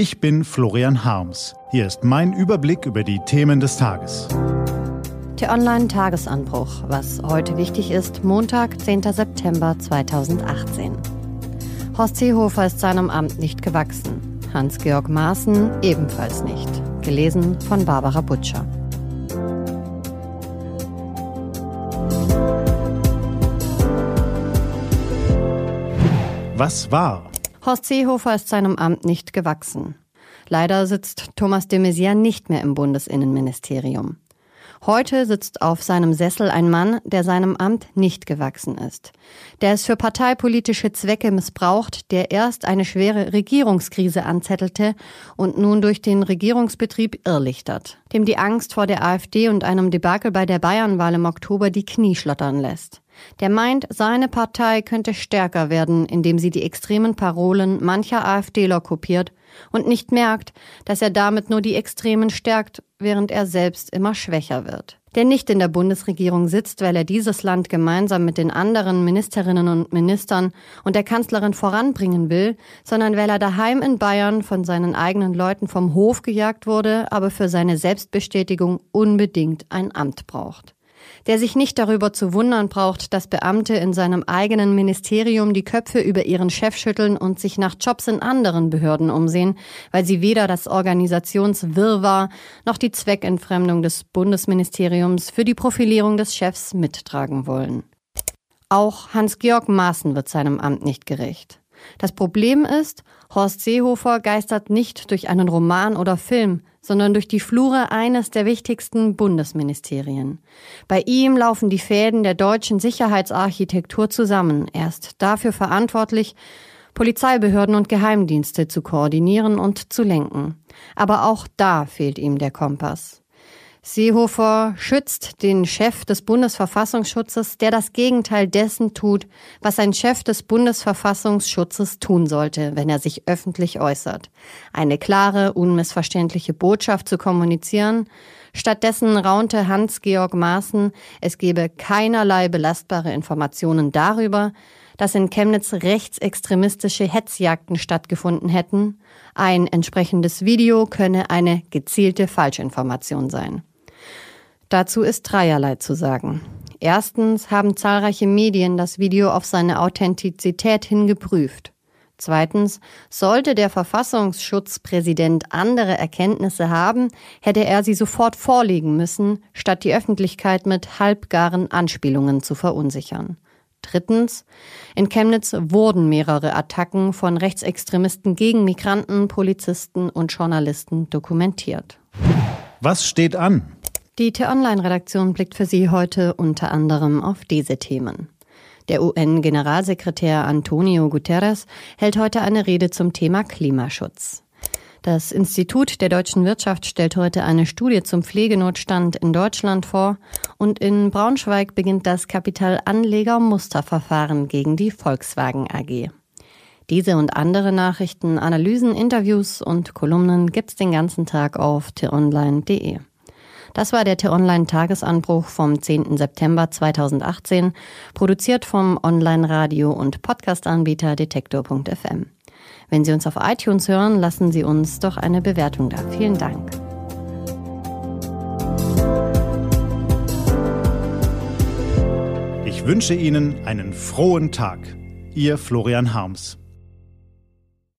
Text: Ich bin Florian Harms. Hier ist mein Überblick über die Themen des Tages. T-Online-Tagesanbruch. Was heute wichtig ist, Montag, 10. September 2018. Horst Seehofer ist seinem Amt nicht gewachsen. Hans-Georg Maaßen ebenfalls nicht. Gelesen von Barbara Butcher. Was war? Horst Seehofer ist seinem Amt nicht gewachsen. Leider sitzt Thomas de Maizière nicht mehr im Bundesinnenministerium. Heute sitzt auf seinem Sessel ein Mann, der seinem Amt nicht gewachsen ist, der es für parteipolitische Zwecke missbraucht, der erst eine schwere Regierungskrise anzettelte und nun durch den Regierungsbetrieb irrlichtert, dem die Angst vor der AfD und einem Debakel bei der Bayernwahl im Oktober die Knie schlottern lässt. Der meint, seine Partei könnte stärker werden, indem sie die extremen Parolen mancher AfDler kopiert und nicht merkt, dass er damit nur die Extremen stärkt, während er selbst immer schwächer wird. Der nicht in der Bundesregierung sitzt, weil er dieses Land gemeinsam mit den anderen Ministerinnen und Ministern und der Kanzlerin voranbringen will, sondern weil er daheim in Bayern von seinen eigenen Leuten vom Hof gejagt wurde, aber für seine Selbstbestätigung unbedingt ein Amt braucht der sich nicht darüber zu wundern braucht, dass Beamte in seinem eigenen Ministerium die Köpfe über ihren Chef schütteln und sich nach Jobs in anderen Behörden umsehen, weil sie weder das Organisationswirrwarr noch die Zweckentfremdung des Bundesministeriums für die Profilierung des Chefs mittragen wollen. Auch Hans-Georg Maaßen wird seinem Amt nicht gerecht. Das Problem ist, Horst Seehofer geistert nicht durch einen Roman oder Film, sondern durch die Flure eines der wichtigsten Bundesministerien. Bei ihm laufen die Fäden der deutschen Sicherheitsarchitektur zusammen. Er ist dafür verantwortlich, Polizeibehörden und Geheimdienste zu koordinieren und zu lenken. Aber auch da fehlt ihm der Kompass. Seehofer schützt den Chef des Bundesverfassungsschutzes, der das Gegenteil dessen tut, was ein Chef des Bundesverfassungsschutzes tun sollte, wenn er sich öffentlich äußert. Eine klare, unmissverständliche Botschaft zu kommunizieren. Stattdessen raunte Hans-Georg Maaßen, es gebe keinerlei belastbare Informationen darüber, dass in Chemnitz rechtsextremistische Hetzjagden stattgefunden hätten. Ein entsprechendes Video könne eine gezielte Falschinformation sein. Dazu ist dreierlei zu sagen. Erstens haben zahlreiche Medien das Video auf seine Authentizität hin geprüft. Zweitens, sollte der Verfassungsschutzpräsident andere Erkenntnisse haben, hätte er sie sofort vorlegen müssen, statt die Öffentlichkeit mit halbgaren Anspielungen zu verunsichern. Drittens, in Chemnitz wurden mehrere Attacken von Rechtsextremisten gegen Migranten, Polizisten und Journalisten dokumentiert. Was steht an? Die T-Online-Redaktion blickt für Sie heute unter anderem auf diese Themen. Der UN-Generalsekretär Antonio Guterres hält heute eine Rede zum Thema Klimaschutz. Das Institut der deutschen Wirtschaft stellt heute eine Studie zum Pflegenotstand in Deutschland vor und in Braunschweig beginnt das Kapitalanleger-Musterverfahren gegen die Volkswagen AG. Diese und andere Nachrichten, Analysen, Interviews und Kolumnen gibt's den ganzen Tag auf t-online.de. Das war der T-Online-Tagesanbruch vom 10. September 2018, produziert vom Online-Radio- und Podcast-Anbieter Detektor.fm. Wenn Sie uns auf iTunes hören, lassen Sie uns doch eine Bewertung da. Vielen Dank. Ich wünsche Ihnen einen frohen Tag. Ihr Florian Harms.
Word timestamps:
Ich 0.00 0.18
bin 0.18 0.44
Florian 0.44 1.04
Harms. 1.04 1.54
Hier 1.72 1.86
ist 1.86 2.04
mein 2.04 2.32
Überblick 2.32 2.86
über 2.86 3.04
die 3.04 3.18
Themen 3.26 3.60
des 3.60 3.76
Tages. 3.76 4.28
T-Online-Tagesanbruch. 5.36 6.84
Was 6.88 7.20
heute 7.22 7.58
wichtig 7.58 7.90
ist, 7.90 8.24
Montag, 8.24 8.80
10. 8.80 9.02
September 9.02 9.76
2018. 9.78 10.96
Horst 11.98 12.16
Seehofer 12.16 12.64
ist 12.64 12.80
seinem 12.80 13.10
Amt 13.10 13.38
nicht 13.38 13.60
gewachsen. 13.60 14.40
Hans-Georg 14.54 15.10
Maaßen 15.10 15.70
ebenfalls 15.82 16.44
nicht. 16.44 16.70
Gelesen 17.02 17.60
von 17.60 17.84
Barbara 17.84 18.22
Butcher. 18.22 18.64
Was 26.56 26.90
war? 26.90 27.30
Horst 27.64 27.84
Seehofer 27.84 28.34
ist 28.34 28.48
seinem 28.48 28.76
Amt 28.76 29.04
nicht 29.04 29.32
gewachsen. 29.32 29.94
Leider 30.48 30.86
sitzt 30.86 31.36
Thomas 31.36 31.68
de 31.68 31.78
Maizière 31.78 32.14
nicht 32.14 32.48
mehr 32.48 32.62
im 32.62 32.74
Bundesinnenministerium. 32.74 34.16
Heute 34.86 35.26
sitzt 35.26 35.60
auf 35.60 35.82
seinem 35.82 36.14
Sessel 36.14 36.48
ein 36.48 36.70
Mann, 36.70 37.00
der 37.04 37.22
seinem 37.22 37.54
Amt 37.54 37.88
nicht 37.94 38.24
gewachsen 38.24 38.78
ist, 38.78 39.12
der 39.60 39.74
es 39.74 39.84
für 39.84 39.94
parteipolitische 39.94 40.90
Zwecke 40.90 41.30
missbraucht, 41.30 42.10
der 42.10 42.30
erst 42.30 42.64
eine 42.64 42.86
schwere 42.86 43.34
Regierungskrise 43.34 44.24
anzettelte 44.24 44.94
und 45.36 45.58
nun 45.58 45.82
durch 45.82 46.00
den 46.00 46.22
Regierungsbetrieb 46.22 47.28
irrlichtert, 47.28 47.98
dem 48.14 48.24
die 48.24 48.38
Angst 48.38 48.72
vor 48.72 48.86
der 48.86 49.04
AfD 49.04 49.50
und 49.50 49.64
einem 49.64 49.90
Debakel 49.90 50.30
bei 50.30 50.46
der 50.46 50.58
Bayernwahl 50.58 51.12
im 51.12 51.26
Oktober 51.26 51.68
die 51.68 51.84
Knie 51.84 52.16
schlottern 52.16 52.58
lässt. 52.58 53.02
Der 53.40 53.50
meint, 53.50 53.86
seine 53.90 54.28
Partei 54.28 54.80
könnte 54.80 55.12
stärker 55.12 55.68
werden, 55.68 56.06
indem 56.06 56.38
sie 56.38 56.48
die 56.48 56.62
extremen 56.62 57.16
Parolen 57.16 57.84
mancher 57.84 58.26
AfDler 58.26 58.80
kopiert 58.80 59.30
und 59.70 59.86
nicht 59.86 60.12
merkt, 60.12 60.52
dass 60.84 61.02
er 61.02 61.10
damit 61.10 61.50
nur 61.50 61.60
die 61.60 61.74
Extremen 61.74 62.30
stärkt, 62.30 62.82
während 62.98 63.30
er 63.30 63.46
selbst 63.46 63.90
immer 63.92 64.14
schwächer 64.14 64.66
wird. 64.66 64.98
Der 65.14 65.24
nicht 65.24 65.50
in 65.50 65.58
der 65.58 65.68
Bundesregierung 65.68 66.46
sitzt, 66.46 66.82
weil 66.82 66.94
er 66.94 67.04
dieses 67.04 67.42
Land 67.42 67.68
gemeinsam 67.68 68.24
mit 68.24 68.38
den 68.38 68.50
anderen 68.50 69.04
Ministerinnen 69.04 69.66
und 69.66 69.92
Ministern 69.92 70.52
und 70.84 70.94
der 70.94 71.02
Kanzlerin 71.02 71.52
voranbringen 71.52 72.30
will, 72.30 72.56
sondern 72.84 73.16
weil 73.16 73.28
er 73.28 73.40
daheim 73.40 73.82
in 73.82 73.98
Bayern 73.98 74.42
von 74.42 74.62
seinen 74.62 74.94
eigenen 74.94 75.34
Leuten 75.34 75.66
vom 75.66 75.94
Hof 75.94 76.22
gejagt 76.22 76.66
wurde, 76.66 77.10
aber 77.10 77.30
für 77.30 77.48
seine 77.48 77.76
Selbstbestätigung 77.76 78.80
unbedingt 78.92 79.66
ein 79.68 79.94
Amt 79.94 80.26
braucht 80.28 80.74
der 81.26 81.38
sich 81.38 81.56
nicht 81.56 81.78
darüber 81.78 82.12
zu 82.12 82.32
wundern 82.32 82.68
braucht, 82.68 83.12
dass 83.12 83.26
Beamte 83.26 83.74
in 83.74 83.92
seinem 83.92 84.22
eigenen 84.24 84.74
Ministerium 84.74 85.54
die 85.54 85.64
Köpfe 85.64 86.00
über 86.00 86.26
ihren 86.26 86.50
Chef 86.50 86.76
schütteln 86.76 87.16
und 87.16 87.38
sich 87.38 87.58
nach 87.58 87.74
Jobs 87.80 88.08
in 88.08 88.20
anderen 88.20 88.70
Behörden 88.70 89.10
umsehen, 89.10 89.58
weil 89.92 90.04
sie 90.04 90.20
weder 90.20 90.46
das 90.46 90.66
Organisationswirrwarr 90.66 92.28
noch 92.66 92.78
die 92.78 92.92
Zweckentfremdung 92.92 93.82
des 93.82 94.04
Bundesministeriums 94.04 95.30
für 95.30 95.44
die 95.44 95.54
Profilierung 95.54 96.16
des 96.16 96.34
Chefs 96.34 96.74
mittragen 96.74 97.46
wollen. 97.46 97.84
Auch 98.68 99.14
Hans-Georg 99.14 99.68
Maaßen 99.68 100.14
wird 100.14 100.28
seinem 100.28 100.60
Amt 100.60 100.84
nicht 100.84 101.04
gerecht. 101.06 101.59
Das 101.98 102.12
Problem 102.12 102.64
ist, 102.64 103.04
Horst 103.34 103.60
Seehofer 103.60 104.20
geistert 104.20 104.70
nicht 104.70 105.10
durch 105.10 105.28
einen 105.28 105.48
Roman 105.48 105.96
oder 105.96 106.16
Film, 106.16 106.62
sondern 106.80 107.12
durch 107.12 107.28
die 107.28 107.40
Flure 107.40 107.92
eines 107.92 108.30
der 108.30 108.46
wichtigsten 108.46 109.16
Bundesministerien. 109.16 110.38
Bei 110.88 111.02
ihm 111.06 111.36
laufen 111.36 111.70
die 111.70 111.78
Fäden 111.78 112.22
der 112.22 112.34
deutschen 112.34 112.80
Sicherheitsarchitektur 112.80 114.10
zusammen. 114.10 114.66
Er 114.72 114.88
ist 114.88 115.16
dafür 115.18 115.52
verantwortlich, 115.52 116.34
Polizeibehörden 116.94 117.74
und 117.74 117.88
Geheimdienste 117.88 118.66
zu 118.68 118.82
koordinieren 118.82 119.58
und 119.58 119.92
zu 119.92 120.02
lenken. 120.02 120.56
Aber 120.96 121.26
auch 121.26 121.46
da 121.56 121.86
fehlt 121.86 122.18
ihm 122.18 122.38
der 122.38 122.50
Kompass. 122.50 123.22
Seehofer 123.82 124.74
schützt 124.76 125.42
den 125.42 125.64
Chef 125.64 126.04
des 126.04 126.20
Bundesverfassungsschutzes, 126.20 127.56
der 127.56 127.70
das 127.70 127.94
Gegenteil 127.94 128.46
dessen 128.46 128.92
tut, 128.92 129.26
was 129.62 129.78
ein 129.78 129.94
Chef 129.94 130.22
des 130.22 130.42
Bundesverfassungsschutzes 130.42 131.98
tun 131.98 132.26
sollte, 132.26 132.76
wenn 132.76 132.90
er 132.90 132.98
sich 132.98 133.22
öffentlich 133.26 133.80
äußert. 133.80 134.30
Eine 134.74 134.98
klare, 134.98 135.54
unmissverständliche 135.54 136.52
Botschaft 136.52 137.08
zu 137.08 137.16
kommunizieren. 137.16 138.06
Stattdessen 138.52 139.16
raunte 139.16 139.66
Hans-Georg 139.66 140.34
Maaßen, 140.34 140.92
es 141.22 141.38
gebe 141.38 141.70
keinerlei 141.70 142.48
belastbare 142.48 143.14
Informationen 143.14 143.92
darüber, 143.92 144.52
dass 144.98 145.14
in 145.14 145.30
Chemnitz 145.30 145.72
rechtsextremistische 145.72 147.10
Hetzjagden 147.10 147.76
stattgefunden 147.76 148.50
hätten. 148.50 149.00
Ein 149.34 149.66
entsprechendes 149.66 150.44
Video 150.44 150.84
könne 150.84 151.30
eine 151.30 151.62
gezielte 151.70 152.28
Falschinformation 152.28 153.30
sein. 153.30 153.62
Dazu 154.70 155.02
ist 155.02 155.22
dreierlei 155.22 155.74
zu 155.74 155.94
sagen. 155.94 156.40
Erstens 156.78 157.50
haben 157.50 157.76
zahlreiche 157.76 158.28
Medien 158.28 158.76
das 158.76 158.98
Video 158.98 159.30
auf 159.30 159.44
seine 159.44 159.80
Authentizität 159.80 160.84
hin 160.84 161.06
geprüft. 161.06 161.72
Zweitens, 162.16 162.80
sollte 163.08 163.54
der 163.54 163.68
Verfassungsschutzpräsident 163.68 165.52
andere 165.52 165.98
Erkenntnisse 165.98 166.70
haben, 166.70 167.08
hätte 167.40 167.64
er 167.64 167.82
sie 167.82 167.94
sofort 167.94 168.36
vorlegen 168.36 168.96
müssen, 168.96 169.42
statt 169.54 169.84
die 169.84 169.94
Öffentlichkeit 169.94 170.66
mit 170.66 171.00
halbgaren 171.00 171.70
Anspielungen 171.70 172.42
zu 172.42 172.54
verunsichern. 172.54 173.38
Drittens, 173.82 174.44
in 174.94 175.08
Chemnitz 175.08 175.56
wurden 175.58 176.08
mehrere 176.08 176.54
Attacken 176.54 177.12
von 177.12 177.38
Rechtsextremisten 177.38 178.36
gegen 178.36 178.64
Migranten, 178.64 179.26
Polizisten 179.26 180.10
und 180.10 180.32
Journalisten 180.32 181.10
dokumentiert. 181.10 181.98
Was 182.82 183.06
steht 183.06 183.34
an? 183.34 183.76
Die 184.20 184.32
T-Online-Redaktion 184.32 185.32
blickt 185.32 185.54
für 185.54 185.64
Sie 185.64 185.88
heute 185.88 186.34
unter 186.34 186.72
anderem 186.72 187.24
auf 187.24 187.46
diese 187.46 187.78
Themen. 187.78 188.28
Der 188.90 189.02
UN-Generalsekretär 189.02 190.46
Antonio 190.46 191.08
Guterres 191.08 191.66
hält 191.96 192.18
heute 192.18 192.42
eine 192.42 192.66
Rede 192.66 192.90
zum 192.90 193.14
Thema 193.14 193.44
Klimaschutz. 193.44 194.42
Das 195.00 195.32
Institut 195.32 196.02
der 196.02 196.10
deutschen 196.10 196.44
Wirtschaft 196.44 196.84
stellt 196.84 197.16
heute 197.16 197.44
eine 197.44 197.64
Studie 197.64 198.02
zum 198.02 198.22
Pflegenotstand 198.22 199.16
in 199.16 199.32
Deutschland 199.32 199.86
vor 199.86 200.18
und 200.58 200.80
in 200.80 201.10
Braunschweig 201.10 201.74
beginnt 201.74 202.06
das 202.06 202.28
Kapitalanleger-Musterverfahren 202.28 204.48
gegen 204.48 204.76
die 204.76 204.90
Volkswagen 204.90 205.66
AG. 205.72 206.10
Diese 206.90 207.16
und 207.16 207.38
andere 207.38 207.72
Nachrichten, 207.72 208.38
Analysen, 208.38 208.94
Interviews 208.94 209.62
und 209.62 209.94
Kolumnen 209.94 210.52
gibt's 210.52 210.76
den 210.76 210.92
ganzen 210.92 211.24
Tag 211.24 211.58
auf 211.58 211.90
t-online.de. 211.92 212.98
Das 213.74 213.92
war 213.92 214.04
der 214.04 214.16
T-Online-Tagesanbruch 214.16 215.46
vom 215.46 215.80
10. 215.80 216.16
September 216.16 216.70
2018, 216.70 217.72
produziert 218.14 218.64
vom 218.64 218.98
Online-Radio- 219.02 219.92
und 219.92 220.22
Podcast-Anbieter 220.22 221.16
Detektor.fm. 221.16 222.26
Wenn 222.88 223.04
Sie 223.04 223.12
uns 223.12 223.26
auf 223.26 223.34
iTunes 223.40 223.88
hören, 223.88 224.18
lassen 224.18 224.52
Sie 224.52 224.64
uns 224.64 224.98
doch 224.98 225.16
eine 225.16 225.40
Bewertung 225.40 225.90
da. 225.90 225.98
Vielen 226.10 226.36
Dank. 226.36 226.70
Ich 232.64 232.86
wünsche 232.86 233.14
Ihnen 233.14 233.66
einen 233.66 233.92
frohen 233.92 234.52
Tag. 234.52 234.78
Ihr 235.34 235.58
Florian 235.58 236.12
Harms. 236.12 236.59